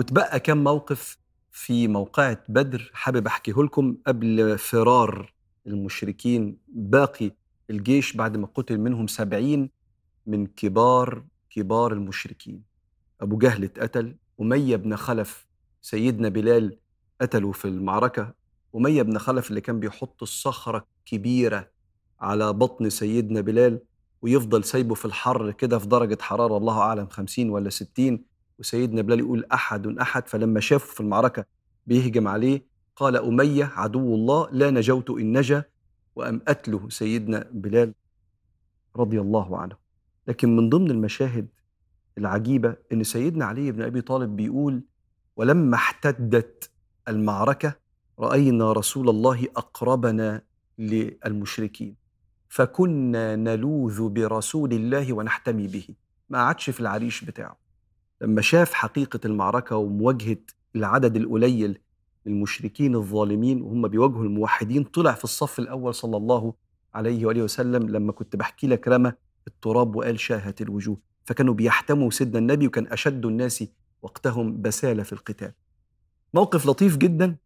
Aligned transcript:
وتبقى 0.00 0.40
كم 0.40 0.64
موقف 0.64 1.18
في 1.50 1.88
موقعة 1.88 2.42
بدر 2.48 2.90
حابب 2.94 3.26
أحكيه 3.26 3.52
لكم 3.52 3.96
قبل 4.06 4.58
فرار 4.58 5.32
المشركين 5.66 6.56
باقي 6.68 7.30
الجيش 7.70 8.16
بعد 8.16 8.36
ما 8.36 8.46
قتل 8.46 8.78
منهم 8.78 9.06
سبعين 9.06 9.70
من 10.26 10.46
كبار 10.46 11.24
كبار 11.50 11.92
المشركين. 11.92 12.62
أبو 13.20 13.38
جهل 13.38 13.64
اتقتل 13.64 14.16
أمية 14.40 14.76
بن 14.76 14.96
خلف 14.96 15.46
سيدنا 15.82 16.28
بلال 16.28 16.78
قتلوا 17.20 17.52
في 17.52 17.64
المعركة. 17.64 18.34
أمية 18.76 19.02
بن 19.02 19.18
خلف 19.18 19.50
اللي 19.50 19.60
كان 19.60 19.80
بيحط 19.80 20.22
الصخرة 20.22 20.86
كبيرة 21.06 21.70
على 22.20 22.52
بطن 22.52 22.90
سيدنا 22.90 23.40
بلال 23.40 23.80
ويفضل 24.22 24.64
سايبه 24.64 24.94
في 24.94 25.04
الحر 25.04 25.50
كده 25.52 25.78
في 25.78 25.86
درجة 25.86 26.18
حرارة 26.20 26.56
الله 26.56 26.78
أعلم 26.78 27.06
خمسين 27.06 27.50
ولا 27.50 27.70
ستين. 27.70 28.29
وسيدنا 28.60 29.02
بلال 29.02 29.18
يقول 29.18 29.44
أحد 29.52 29.86
أحد 29.86 30.28
فلما 30.28 30.60
شافه 30.60 30.94
في 30.94 31.00
المعركة 31.00 31.44
بيهجم 31.86 32.28
عليه 32.28 32.64
قال 32.96 33.16
أمية 33.16 33.64
عدو 33.64 34.14
الله 34.14 34.48
لا 34.52 34.70
نجوت 34.70 35.10
إن 35.10 35.38
نجا 35.38 35.64
وأم 36.16 36.40
أتله 36.48 36.88
سيدنا 36.88 37.46
بلال 37.52 37.94
رضي 38.96 39.20
الله 39.20 39.58
عنه. 39.58 39.76
لكن 40.28 40.56
من 40.56 40.68
ضمن 40.68 40.90
المشاهد 40.90 41.48
العجيبة 42.18 42.76
إن 42.92 43.04
سيدنا 43.04 43.44
علي 43.44 43.72
بن 43.72 43.82
أبي 43.82 44.00
طالب 44.00 44.36
بيقول 44.36 44.82
ولما 45.36 45.74
احتدت 45.74 46.70
المعركة 47.08 47.74
رأينا 48.18 48.72
رسول 48.72 49.08
الله 49.08 49.46
أقربنا 49.56 50.42
للمشركين 50.78 51.96
فكنا 52.48 53.36
نلوذ 53.36 54.08
برسول 54.08 54.72
الله 54.72 55.12
ونحتمي 55.12 55.66
به 55.66 55.88
ما 56.28 56.38
عادش 56.38 56.70
في 56.70 56.80
العريش 56.80 57.24
بتاعه. 57.24 57.59
لما 58.20 58.42
شاف 58.42 58.72
حقيقة 58.72 59.20
المعركة 59.24 59.76
ومواجهة 59.76 60.36
العدد 60.76 61.16
القليل 61.16 61.78
للمشركين 62.26 62.94
الظالمين 62.94 63.62
وهم 63.62 63.88
بيواجهوا 63.88 64.24
الموحدين 64.24 64.84
طلع 64.84 65.12
في 65.12 65.24
الصف 65.24 65.58
الأول 65.58 65.94
صلى 65.94 66.16
الله 66.16 66.54
عليه 66.94 67.26
وآله 67.26 67.42
وسلم 67.42 67.88
لما 67.88 68.12
كنت 68.12 68.36
بحكي 68.36 68.66
لك 68.66 68.88
رمى 68.88 69.12
التراب 69.46 69.96
وقال 69.96 70.20
شاهت 70.20 70.60
الوجوه. 70.62 70.96
فكانوا 71.24 71.54
بيحتموا 71.54 72.10
سيدنا 72.10 72.38
النبي 72.38 72.66
وكان 72.66 72.86
أشد 72.86 73.26
الناس 73.26 73.64
وقتهم 74.02 74.62
بسالة 74.62 75.02
في 75.02 75.12
القتال. 75.12 75.52
موقف 76.34 76.66
لطيف 76.66 76.96
جدا 76.96 77.36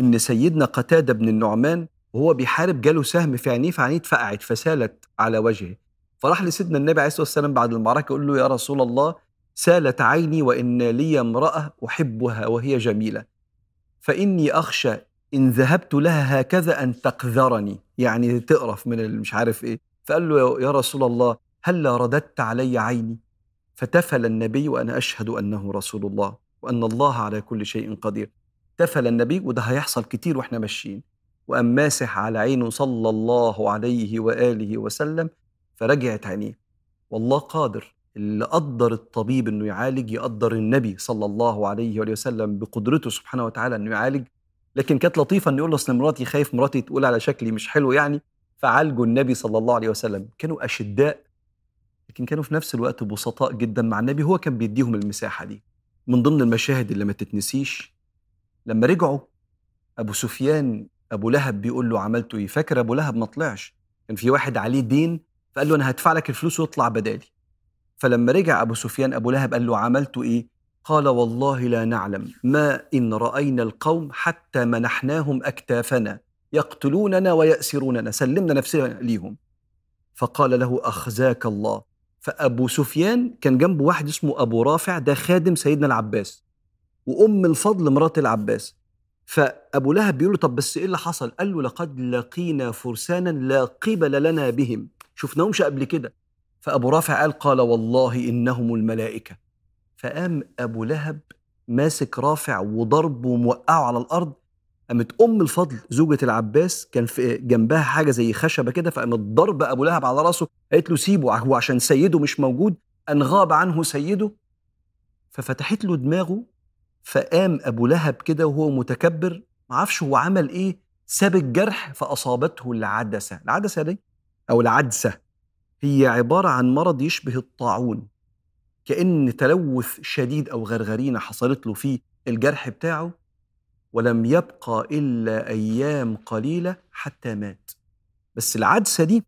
إن 0.00 0.18
سيدنا 0.18 0.64
قتادة 0.64 1.12
بن 1.12 1.28
النعمان 1.28 1.88
وهو 2.12 2.34
بيحارب 2.34 2.80
جاله 2.80 3.02
سهم 3.02 3.36
في 3.36 3.50
عينيه 3.50 3.70
فعينيه 3.70 3.96
اتفقعت 3.96 4.42
فسالت 4.42 5.04
على 5.18 5.38
وجهه. 5.38 5.76
فراح 6.18 6.42
لسيدنا 6.42 6.78
النبي 6.78 7.00
عليه 7.00 7.08
الصلاة 7.08 7.22
والسلام 7.22 7.54
بعد 7.54 7.72
المعركة 7.72 8.12
يقول 8.12 8.26
له 8.26 8.38
يا 8.38 8.46
رسول 8.46 8.80
الله 8.80 9.14
سالت 9.60 10.00
عيني 10.00 10.42
وإن 10.42 10.82
لي 10.82 11.20
امرأة 11.20 11.72
أحبها 11.84 12.46
وهي 12.46 12.78
جميلة. 12.78 13.24
فإني 14.00 14.52
أخشى 14.52 14.94
إن 15.34 15.50
ذهبت 15.50 15.94
لها 15.94 16.40
هكذا 16.40 16.82
أن 16.82 17.00
تقذرني. 17.00 17.78
يعني 17.98 18.40
تقرف 18.40 18.86
من 18.86 19.18
مش 19.20 19.34
عارف 19.34 19.64
إيه. 19.64 19.80
فقال 20.04 20.28
له 20.28 20.60
يا 20.62 20.70
رسول 20.70 21.02
الله 21.02 21.36
هلا 21.62 21.96
رددت 21.96 22.40
علي 22.40 22.78
عيني؟ 22.78 23.18
فتفل 23.74 24.26
النبي 24.26 24.68
وأنا 24.68 24.98
أشهد 24.98 25.28
أنه 25.28 25.72
رسول 25.72 26.06
الله 26.06 26.36
وأن 26.62 26.84
الله 26.84 27.14
على 27.14 27.40
كل 27.40 27.66
شيء 27.66 27.94
قدير. 27.94 28.30
تفل 28.78 29.06
النبي 29.06 29.40
وده 29.40 29.62
هيحصل 29.62 30.04
كتير 30.04 30.38
وإحنا 30.38 30.58
ماشيين. 30.58 31.02
وقام 31.48 31.64
ماسح 31.64 32.18
على 32.18 32.38
عينه 32.38 32.70
صلى 32.70 33.08
الله 33.08 33.70
عليه 33.70 34.20
وآله 34.20 34.78
وسلم 34.78 35.30
فرجعت 35.76 36.26
عينيه. 36.26 36.58
والله 37.10 37.38
قادر. 37.38 37.99
اللي 38.16 38.44
قدر 38.44 38.92
الطبيب 38.92 39.48
إنه 39.48 39.66
يعالج 39.66 40.10
يقدر 40.10 40.52
النبي 40.52 40.98
صلى 40.98 41.24
الله 41.24 41.68
عليه 41.68 42.00
وآله 42.00 42.12
وسلم 42.12 42.58
بقدرته 42.58 43.10
سبحانه 43.10 43.44
وتعالى 43.44 43.76
إنه 43.76 43.90
يعالج. 43.90 44.26
لكن 44.76 44.98
كانت 44.98 45.18
لطيفة 45.18 45.50
إنه 45.50 45.58
يقول 45.58 45.70
له 45.70 45.74
أصل 45.74 45.96
مراتي 45.96 46.24
خايف 46.24 46.54
مراتي 46.54 46.80
تقول 46.80 47.04
على 47.04 47.20
شكلي 47.20 47.52
مش 47.52 47.68
حلو 47.68 47.92
يعني 47.92 48.22
فعالجوا 48.58 49.06
النبي 49.06 49.34
صلى 49.34 49.58
الله 49.58 49.74
عليه 49.74 49.88
وسلم. 49.88 50.28
كانوا 50.38 50.64
أشداء 50.64 51.22
لكن 52.08 52.24
كانوا 52.24 52.44
في 52.44 52.54
نفس 52.54 52.74
الوقت 52.74 53.04
بسطاء 53.04 53.52
جدا 53.52 53.82
مع 53.82 54.00
النبي. 54.00 54.22
هو 54.22 54.38
كان 54.38 54.58
بيديهم 54.58 54.94
المساحة 54.94 55.44
دي 55.44 55.62
من 56.06 56.22
ضمن 56.22 56.40
المشاهد 56.40 56.90
اللي 56.90 57.04
ما 57.04 57.12
تتنسيش. 57.12 57.94
لما 58.66 58.86
رجعوا 58.86 59.18
أبو 59.98 60.12
سفيان 60.12 60.86
أبو 61.12 61.30
لهب 61.30 61.60
بيقول 61.60 61.90
له 61.90 62.00
عملته 62.00 62.38
إيه؟ 62.38 62.46
فاكر 62.46 62.80
أبو 62.80 62.94
لهب؟ 62.94 63.16
ما 63.16 63.26
طلعش. 63.26 63.74
كان 64.08 64.16
في 64.16 64.30
واحد 64.30 64.56
عليه 64.56 64.80
دين 64.80 65.20
فقال 65.52 65.68
له 65.68 65.74
أنا 65.74 65.90
هدفع 65.90 66.12
لك 66.12 66.30
الفلوس 66.30 66.60
واطلع 66.60 66.88
بدالي. 66.88 67.26
فلما 68.00 68.32
رجع 68.32 68.62
أبو 68.62 68.74
سفيان 68.74 69.14
أبو 69.14 69.30
لهب 69.30 69.54
قال 69.54 69.66
له 69.66 69.78
عملت 69.78 70.18
إيه؟ 70.18 70.46
قال 70.84 71.08
والله 71.08 71.60
لا 71.60 71.84
نعلم. 71.84 72.32
ما 72.44 72.82
إن 72.94 73.14
رأينا 73.14 73.62
القوم 73.62 74.08
حتى 74.12 74.64
منحناهم 74.64 75.40
أكتافنا 75.44 76.20
يقتلوننا 76.52 77.32
ويأسروننا. 77.32 78.10
سلمنا 78.10 78.54
نفسنا 78.54 78.98
ليهم. 79.00 79.36
فقال 80.14 80.60
له 80.60 80.80
أخزاك 80.84 81.46
الله. 81.46 81.82
فأبو 82.20 82.68
سفيان 82.68 83.34
كان 83.40 83.58
جنبه 83.58 83.84
واحد 83.84 84.08
اسمه 84.08 84.42
أبو 84.42 84.62
رافع 84.62 84.98
ده 84.98 85.14
خادم 85.14 85.54
سيدنا 85.54 85.86
العباس 85.86 86.44
وأم 87.06 87.44
الفضل 87.44 87.90
مرات 87.90 88.18
العباس. 88.18 88.76
فأبو 89.26 89.92
لهب 89.92 90.18
بيقول 90.18 90.32
له 90.32 90.38
طب 90.38 90.54
بس 90.54 90.76
إيه 90.76 90.84
اللي 90.84 90.98
حصل؟ 90.98 91.30
قال 91.30 91.52
له 91.52 91.62
لقد 91.62 92.00
لقينا 92.00 92.70
فرسانا 92.72 93.30
لا 93.30 93.64
قبل 93.64 94.22
لنا 94.22 94.50
بهم. 94.50 94.88
شفناهمش 95.14 95.62
قبل 95.62 95.84
كده. 95.84 96.19
فأبو 96.60 96.88
رافع 96.88 97.20
قال 97.20 97.32
قال 97.32 97.60
والله 97.60 98.14
إنهم 98.28 98.74
الملائكة. 98.74 99.36
فقام 99.96 100.42
أبو 100.58 100.84
لهب 100.84 101.20
ماسك 101.68 102.18
رافع 102.18 102.58
وضربه 102.58 103.28
وموقعه 103.28 103.84
على 103.84 103.98
الأرض 103.98 104.32
قامت 104.88 105.20
أم 105.22 105.40
الفضل 105.40 105.76
زوجة 105.90 106.18
العباس 106.22 106.86
كان 106.92 107.06
في 107.06 107.36
جنبها 107.38 107.82
حاجة 107.82 108.10
زي 108.10 108.32
خشبة 108.32 108.70
كده 108.72 108.90
فقامت 108.90 109.18
ضرب 109.18 109.62
أبو 109.62 109.84
لهب 109.84 110.04
على 110.04 110.22
رأسه 110.22 110.48
قالت 110.72 110.90
له 110.90 110.96
سيبه 110.96 111.36
هو 111.38 111.54
عشان 111.54 111.78
سيده 111.78 112.18
مش 112.18 112.40
موجود 112.40 112.74
أن 113.08 113.22
غاب 113.22 113.52
عنه 113.52 113.82
سيده. 113.82 114.32
ففتحت 115.30 115.84
له 115.84 115.96
دماغه 115.96 116.42
فقام 117.02 117.58
أبو 117.62 117.86
لهب 117.86 118.14
كده 118.14 118.46
وهو 118.46 118.70
متكبر 118.70 119.42
معرفش 119.68 120.02
هو 120.02 120.16
عمل 120.16 120.48
إيه 120.48 120.78
ساب 121.06 121.36
الجرح 121.36 121.92
فأصابته 121.92 122.72
العدسة. 122.72 123.40
العدسة 123.44 123.82
دي 123.82 123.98
أو 124.50 124.60
العدسة. 124.60 125.29
هي 125.82 126.06
عبارة 126.06 126.48
عن 126.48 126.74
مرض 126.74 127.02
يشبه 127.02 127.36
الطاعون. 127.36 128.08
كأن 128.84 129.36
تلوث 129.36 130.00
شديد 130.02 130.48
أو 130.48 130.64
غرغرينة 130.64 131.18
حصلت 131.18 131.66
له 131.66 131.74
في 131.74 132.00
الجرح 132.28 132.68
بتاعه 132.68 133.10
ولم 133.92 134.24
يبقى 134.24 134.86
إلا 134.90 135.48
أيام 135.48 136.16
قليلة 136.16 136.76
حتى 136.92 137.34
مات. 137.34 137.70
بس 138.36 138.56
العدسة 138.56 139.04
دي 139.04 139.24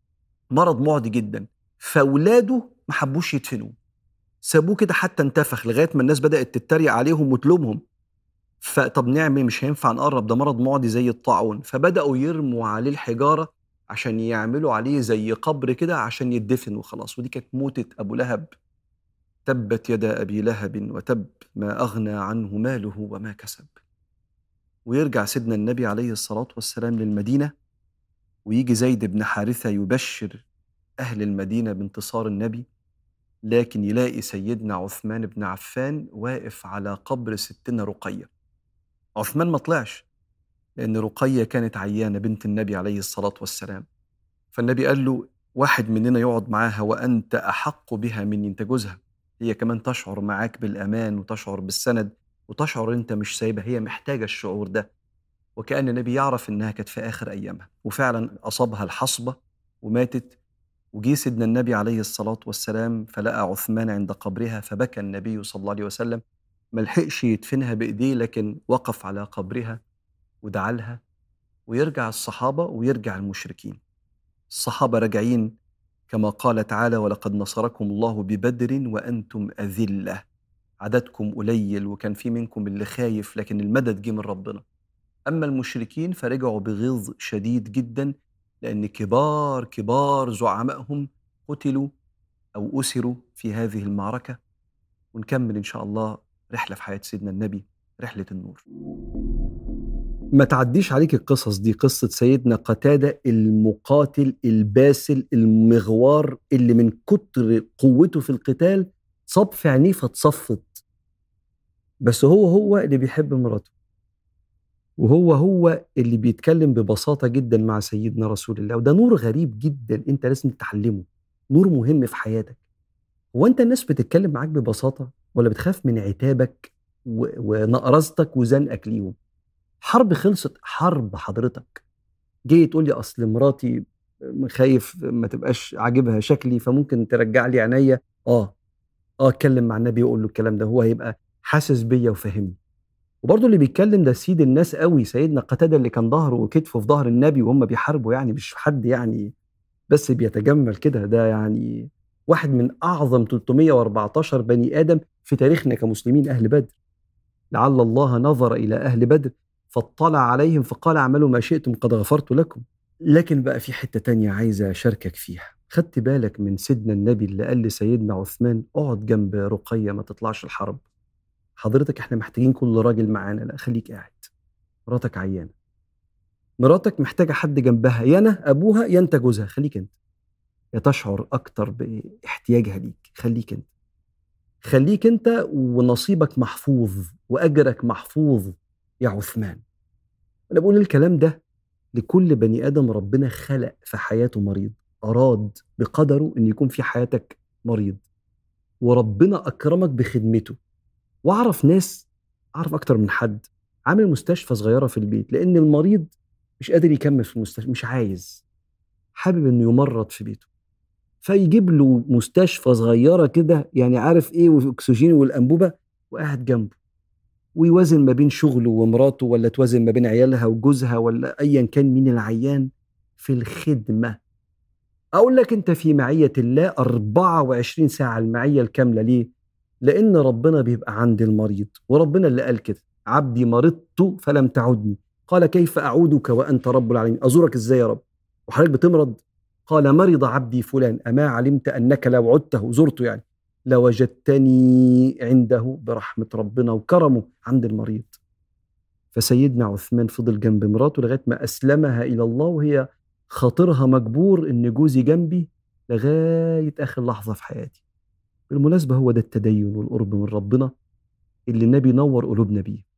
مرض 0.50 0.80
معدي 0.80 1.08
جدا. 1.08 1.46
فأولاده 1.78 2.68
ما 2.88 2.94
حبوش 2.94 3.34
يدفنوه. 3.34 3.72
سابوه 4.40 4.76
كده 4.76 4.94
حتى 4.94 5.22
انتفخ 5.22 5.66
لغاية 5.66 5.90
ما 5.94 6.00
الناس 6.02 6.20
بدأت 6.20 6.54
تتريق 6.58 6.92
عليهم 6.92 7.32
وتلومهم. 7.32 7.80
فطب 8.60 9.06
نعمل 9.08 9.44
مش 9.44 9.64
هينفع 9.64 9.92
نقرب 9.92 10.26
ده 10.26 10.34
مرض 10.34 10.60
معدي 10.60 10.88
زي 10.88 11.08
الطاعون. 11.08 11.60
فبدأوا 11.60 12.16
يرموا 12.16 12.68
عليه 12.68 12.90
الحجارة 12.90 13.52
عشان 13.92 14.20
يعملوا 14.20 14.72
عليه 14.74 15.00
زي 15.00 15.32
قبر 15.32 15.72
كده 15.72 15.96
عشان 15.98 16.32
يدفن 16.32 16.76
وخلاص 16.76 17.18
ودي 17.18 17.28
كانت 17.28 17.46
موتة 17.52 17.84
أبو 17.98 18.14
لهب. 18.14 18.46
تبت 19.46 19.90
يدا 19.90 20.22
أبي 20.22 20.40
لهب 20.40 20.90
وتب 20.90 21.26
ما 21.56 21.80
أغنى 21.80 22.12
عنه 22.12 22.58
ماله 22.58 22.98
وما 22.98 23.32
كسب. 23.32 23.66
ويرجع 24.84 25.24
سيدنا 25.24 25.54
النبي 25.54 25.86
عليه 25.86 26.10
الصلاة 26.12 26.48
والسلام 26.56 26.98
للمدينة. 26.98 27.52
ويجي 28.44 28.74
زيد 28.74 29.04
بن 29.04 29.24
حارثة 29.24 29.70
يبشر 29.70 30.44
أهل 31.00 31.22
المدينة 31.22 31.72
بانتصار 31.72 32.26
النبي. 32.26 32.64
لكن 33.42 33.84
يلاقي 33.84 34.20
سيدنا 34.20 34.74
عثمان 34.74 35.26
بن 35.26 35.44
عفان 35.44 36.08
واقف 36.12 36.66
على 36.66 36.94
قبر 36.94 37.36
ستنا 37.36 37.84
رقية. 37.84 38.30
عثمان 39.16 39.50
ما 39.50 39.58
طلعش. 39.58 40.04
لأن 40.76 40.96
رقية 40.96 41.44
كانت 41.44 41.76
عيانة 41.76 42.18
بنت 42.18 42.44
النبي 42.44 42.76
عليه 42.76 42.98
الصلاة 42.98 43.34
والسلام. 43.40 43.84
فالنبي 44.50 44.86
قال 44.86 45.04
له 45.04 45.28
واحد 45.54 45.90
مننا 45.90 46.18
يقعد 46.20 46.50
معاها 46.50 46.80
وأنت 46.80 47.34
أحق 47.34 47.94
بها 47.94 48.24
مني 48.24 48.48
أنت 48.48 48.62
جوزها. 48.62 48.98
هي 49.40 49.54
كمان 49.54 49.82
تشعر 49.82 50.20
معاك 50.20 50.60
بالأمان 50.60 51.18
وتشعر 51.18 51.60
بالسند 51.60 52.12
وتشعر 52.48 52.92
أنت 52.92 53.12
مش 53.12 53.38
سايبها 53.38 53.64
هي 53.64 53.80
محتاجة 53.80 54.24
الشعور 54.24 54.68
ده. 54.68 54.90
وكأن 55.56 55.88
النبي 55.88 56.14
يعرف 56.14 56.48
إنها 56.48 56.70
كانت 56.70 56.88
في 56.88 57.00
آخر 57.00 57.30
أيامها. 57.30 57.68
وفعلا 57.84 58.38
أصابها 58.42 58.84
الحصبة 58.84 59.36
وماتت. 59.82 60.38
وجي 60.92 61.16
سيدنا 61.16 61.44
النبي 61.44 61.74
عليه 61.74 62.00
الصلاة 62.00 62.38
والسلام 62.46 63.04
فلقى 63.04 63.40
عثمان 63.40 63.90
عند 63.90 64.12
قبرها 64.12 64.60
فبكى 64.60 65.00
النبي 65.00 65.42
صلى 65.42 65.60
الله 65.60 65.70
عليه 65.72 65.84
وسلم. 65.84 66.20
ملحقش 66.72 67.24
يدفنها 67.24 67.74
بإيديه 67.74 68.14
لكن 68.14 68.60
وقف 68.68 69.06
على 69.06 69.22
قبرها. 69.24 69.80
ودعا 70.42 70.72
لها 70.72 71.00
ويرجع 71.66 72.08
الصحابة 72.08 72.64
ويرجع 72.64 73.16
المشركين. 73.16 73.80
الصحابة 74.50 74.98
راجعين 74.98 75.56
كما 76.08 76.30
قال 76.30 76.66
تعالى 76.66 76.96
ولقد 76.96 77.34
نصركم 77.34 77.84
الله 77.84 78.22
ببدر 78.22 78.88
وأنتم 78.88 79.48
أذلة. 79.60 80.22
عددكم 80.80 81.34
قليل 81.34 81.86
وكان 81.86 82.14
في 82.14 82.30
منكم 82.30 82.66
اللي 82.66 82.84
خايف 82.84 83.36
لكن 83.36 83.60
المدد 83.60 84.02
جه 84.02 84.10
من 84.10 84.20
ربنا. 84.20 84.62
أما 85.28 85.46
المشركين 85.46 86.12
فرجعوا 86.12 86.60
بغيظ 86.60 87.10
شديد 87.18 87.72
جدا 87.72 88.14
لأن 88.62 88.86
كبار 88.86 89.64
كبار 89.64 90.30
زعمائهم 90.30 91.08
قتلوا 91.48 91.88
أو 92.56 92.80
أسروا 92.80 93.14
في 93.34 93.54
هذه 93.54 93.82
المعركة. 93.82 94.38
ونكمل 95.14 95.56
إن 95.56 95.62
شاء 95.62 95.82
الله 95.82 96.18
رحلة 96.52 96.76
في 96.76 96.82
حياة 96.82 97.00
سيدنا 97.02 97.30
النبي 97.30 97.64
رحلة 98.00 98.26
النور. 98.32 98.64
ما 100.32 100.44
تعديش 100.44 100.92
عليك 100.92 101.14
القصص 101.14 101.58
دي 101.58 101.72
قصة 101.72 102.08
سيدنا 102.08 102.56
قتادة 102.56 103.20
المقاتل 103.26 104.36
الباسل 104.44 105.26
المغوار 105.32 106.36
اللي 106.52 106.74
من 106.74 106.90
كتر 107.06 107.64
قوته 107.78 108.20
في 108.20 108.30
القتال 108.30 108.86
صب 109.26 109.52
في 109.52 109.68
عينيه 109.68 109.92
فاتصفت. 109.92 110.84
بس 112.00 112.24
هو 112.24 112.46
هو 112.48 112.78
اللي 112.78 112.96
بيحب 112.98 113.34
مراته. 113.34 113.70
وهو 114.98 115.34
هو 115.34 115.84
اللي 115.98 116.16
بيتكلم 116.16 116.74
ببساطة 116.74 117.26
جدا 117.28 117.56
مع 117.58 117.80
سيدنا 117.80 118.26
رسول 118.26 118.58
الله. 118.58 118.76
وده 118.76 118.92
نور 118.92 119.14
غريب 119.14 119.58
جدا 119.58 120.02
أنت 120.08 120.26
لازم 120.26 120.50
تتعلمه. 120.50 121.02
نور 121.50 121.68
مهم 121.68 122.06
في 122.06 122.16
حياتك. 122.16 122.56
هو 123.36 123.46
أنت 123.46 123.60
الناس 123.60 123.84
بتتكلم 123.84 124.30
معاك 124.30 124.48
ببساطة 124.48 125.10
ولا 125.34 125.48
بتخاف 125.48 125.86
من 125.86 125.98
عتابك 125.98 126.72
ونقرزتك 127.06 128.36
وزنقك 128.36 128.88
ليهم؟ 128.88 129.14
حرب 129.84 130.14
خلصت 130.14 130.58
حرب 130.62 131.16
حضرتك. 131.16 131.82
جاي 132.46 132.66
تقول 132.66 132.84
لي 132.84 132.92
أصل 132.92 133.26
مراتي 133.26 133.84
خايف 134.50 134.96
ما 135.02 135.26
تبقاش 135.26 135.76
عاجبها 135.78 136.20
شكلي 136.20 136.58
فممكن 136.58 137.08
ترجع 137.08 137.46
لي 137.46 137.60
عينيا؟ 137.60 138.00
آه. 138.26 138.54
آه 139.20 139.28
اتكلم 139.28 139.64
مع 139.68 139.76
النبي 139.76 140.02
وقول 140.02 140.20
له 140.20 140.26
الكلام 140.26 140.58
ده 140.58 140.64
هو 140.64 140.82
هيبقى 140.82 141.18
حاسس 141.42 141.82
بيا 141.82 142.10
وفاهمني. 142.10 142.54
وبرضه 143.22 143.46
اللي 143.46 143.58
بيتكلم 143.58 144.02
ده 144.04 144.12
سيد 144.12 144.40
الناس 144.40 144.76
قوي 144.76 145.04
سيدنا 145.04 145.40
قتادة 145.40 145.76
اللي 145.76 145.90
كان 145.90 146.10
ظهره 146.10 146.34
وكتفه 146.34 146.80
في 146.80 146.86
ظهر 146.86 147.06
النبي 147.08 147.42
وهم 147.42 147.66
بيحاربوا 147.66 148.12
يعني 148.12 148.32
مش 148.32 148.54
حد 148.54 148.84
يعني 148.84 149.32
بس 149.88 150.10
بيتجمل 150.12 150.76
كده. 150.76 151.06
ده 151.06 151.26
يعني 151.26 151.88
واحد 152.26 152.50
من 152.50 152.68
أعظم 152.84 153.24
314 153.30 154.40
بني 154.40 154.80
آدم 154.80 155.00
في 155.24 155.36
تاريخنا 155.36 155.74
كمسلمين 155.74 156.28
أهل 156.28 156.48
بدر. 156.48 156.72
لعل 157.52 157.80
الله 157.80 158.18
نظر 158.18 158.54
إلى 158.54 158.76
أهل 158.76 159.06
بدر 159.06 159.30
فاطلع 159.74 160.18
عليهم 160.18 160.62
فقال 160.62 160.96
أعملوا 160.96 161.28
ما 161.28 161.40
شئتم 161.40 161.74
قد 161.74 161.94
غفرت 161.94 162.32
لكم. 162.32 162.62
لكن 163.00 163.42
بقى 163.42 163.60
في 163.60 163.72
حتة 163.72 164.00
تانية 164.00 164.30
عايز 164.30 164.62
أشاركك 164.62 165.16
فيها. 165.16 165.44
خدت 165.68 165.98
بالك 165.98 166.40
من 166.40 166.56
سيدنا 166.56 166.92
النبي 166.92 167.24
اللي 167.24 167.46
قال 167.46 167.62
لسيدنا 167.62 168.14
عثمان 168.14 168.62
اقعد 168.76 169.06
جنب 169.06 169.34
رقية 169.34 169.92
ما 169.92 170.02
تطلعش 170.02 170.44
الحرب؟ 170.44 170.78
حضرتك 171.56 171.98
إحنا 172.00 172.16
محتاجين 172.16 172.52
كل 172.52 172.76
راجل 172.76 173.08
معانا 173.08 173.40
لا 173.40 173.56
خليك 173.56 173.92
قاعد. 173.92 174.10
مراتك 174.88 175.18
عيانة. 175.18 175.50
مراتك 176.58 177.00
محتاجة 177.00 177.32
حد 177.32 177.60
جنبها 177.60 178.02
يا 178.02 178.18
أنا 178.18 178.50
أبوها 178.50 178.86
يا 178.86 178.98
أنت 178.98 179.16
جوزها 179.16 179.46
خليك 179.46 179.76
أنت. 179.76 179.90
يا 180.74 180.78
تشعر 180.78 181.26
أكتر 181.32 181.70
باحتياجها 181.70 182.78
ليك 182.78 183.10
خليك 183.14 183.52
أنت. 183.52 183.66
خليك 184.60 185.06
أنت 185.06 185.46
ونصيبك 185.52 186.38
محفوظ 186.38 187.06
وأجرك 187.28 187.84
محفوظ. 187.84 188.50
يا 189.02 189.08
عثمان. 189.08 189.60
أنا 190.52 190.60
بقول 190.60 190.76
الكلام 190.76 191.18
ده 191.18 191.42
لكل 191.94 192.36
بني 192.36 192.66
آدم 192.66 192.90
ربنا 192.90 193.28
خلق 193.28 193.74
في 193.84 193.96
حياته 193.96 194.40
مريض 194.40 194.72
أراد 195.04 195.58
بقدره 195.78 196.34
إن 196.38 196.46
يكون 196.46 196.68
في 196.68 196.82
حياتك 196.82 197.38
مريض. 197.64 197.96
وربنا 198.80 199.48
أكرمك 199.48 199.90
بخدمته. 199.90 200.54
وأعرف 201.24 201.64
ناس 201.64 202.08
أعرف 202.56 202.74
أكتر 202.74 202.96
من 202.96 203.10
حد 203.10 203.46
عامل 203.86 204.06
مستشفى 204.06 204.54
صغيرة 204.54 204.86
في 204.86 204.96
البيت 204.96 205.32
لأن 205.32 205.56
المريض 205.56 206.06
مش 206.60 206.70
قادر 206.70 206.90
يكمل 206.90 207.24
في 207.24 207.36
المستشفى 207.36 207.70
مش 207.70 207.84
عايز. 207.84 208.44
حابب 209.14 209.46
إنه 209.46 209.62
يمرض 209.62 210.10
في 210.10 210.24
بيته. 210.24 210.46
فيجيب 211.20 211.70
له 211.70 212.04
مستشفى 212.08 212.74
صغيرة 212.74 213.26
كده 213.26 213.70
يعني 213.72 213.98
عارف 213.98 214.32
إيه 214.32 214.48
والاكسجين 214.48 215.12
والأنبوبة 215.12 215.72
وقاعد 216.10 216.44
جنبه. 216.44 216.81
ويوازن 217.54 218.00
ما 218.04 218.12
بين 218.12 218.30
شغله 218.30 218.70
ومراته 218.70 219.26
ولا 219.26 219.48
توازن 219.48 219.84
ما 219.84 219.90
بين 219.92 220.06
عيالها 220.06 220.46
وجوزها 220.46 220.96
ولا 220.98 221.40
ايا 221.40 221.62
كان 221.62 221.94
مين 221.94 222.08
العيان 222.08 222.68
في 223.16 223.32
الخدمة. 223.32 224.18
أقول 225.14 225.36
لك 225.36 225.52
أنت 225.52 225.70
في 225.70 225.94
معية 225.94 226.32
الله 226.38 226.66
24 226.78 227.88
ساعة 227.88 228.18
المعية 228.18 228.62
الكاملة 228.62 229.02
ليه؟ 229.02 229.28
لأن 229.80 230.16
ربنا 230.16 230.60
بيبقى 230.60 231.00
عند 231.00 231.22
المريض 231.22 231.66
وربنا 231.88 232.28
اللي 232.28 232.42
قال 232.42 232.58
كده 232.58 232.78
عبدي 233.06 233.44
مرضت 233.44 234.16
فلم 234.20 234.48
تعدني. 234.48 234.96
قال 235.28 235.46
كيف 235.46 235.78
أعودك 235.78 236.28
وأنت 236.28 236.68
رب 236.68 236.92
العالمين؟ 236.92 237.18
أزورك 237.22 237.54
إزاي 237.54 237.78
يا 237.78 237.86
رب؟ 237.86 238.00
وحضرتك 238.48 238.70
بتمرض؟ 238.70 239.14
قال 239.66 239.92
مرض 239.92 240.24
عبدي 240.24 240.62
فلان. 240.62 240.98
أما 241.06 241.26
علمت 241.26 241.68
أنك 241.68 242.06
لو 242.06 242.32
عدته 242.34 242.72
زرته 242.72 243.04
يعني. 243.04 243.24
لوجدتني 243.66 245.18
عنده 245.20 245.78
برحمة 245.82 246.26
ربنا 246.34 246.72
وكرمه 246.72 247.22
عند 247.46 247.64
المريض. 247.64 248.02
فسيدنا 249.10 249.64
عثمان 249.64 250.06
فضل 250.06 250.40
جنب 250.40 250.64
مراته 250.64 251.02
لغاية 251.02 251.22
ما 251.26 251.44
أسلمها 251.44 252.02
إلى 252.02 252.22
الله 252.22 252.46
وهي 252.46 252.88
خاطرها 253.28 253.86
مجبور 253.86 254.50
إن 254.50 254.74
جوزي 254.74 255.02
جنبي 255.02 255.48
لغاية 255.88 256.74
آخر 256.80 257.06
لحظة 257.06 257.32
في 257.32 257.44
حياتي. 257.44 257.84
بالمناسبة 258.50 258.96
هو 258.96 259.10
ده 259.10 259.20
التدين 259.20 259.76
والقرب 259.76 260.14
من 260.14 260.24
ربنا 260.24 260.70
اللي 261.48 261.64
النبي 261.64 261.92
نور 261.92 262.26
قلوبنا 262.26 262.60
بيه. 262.60 262.91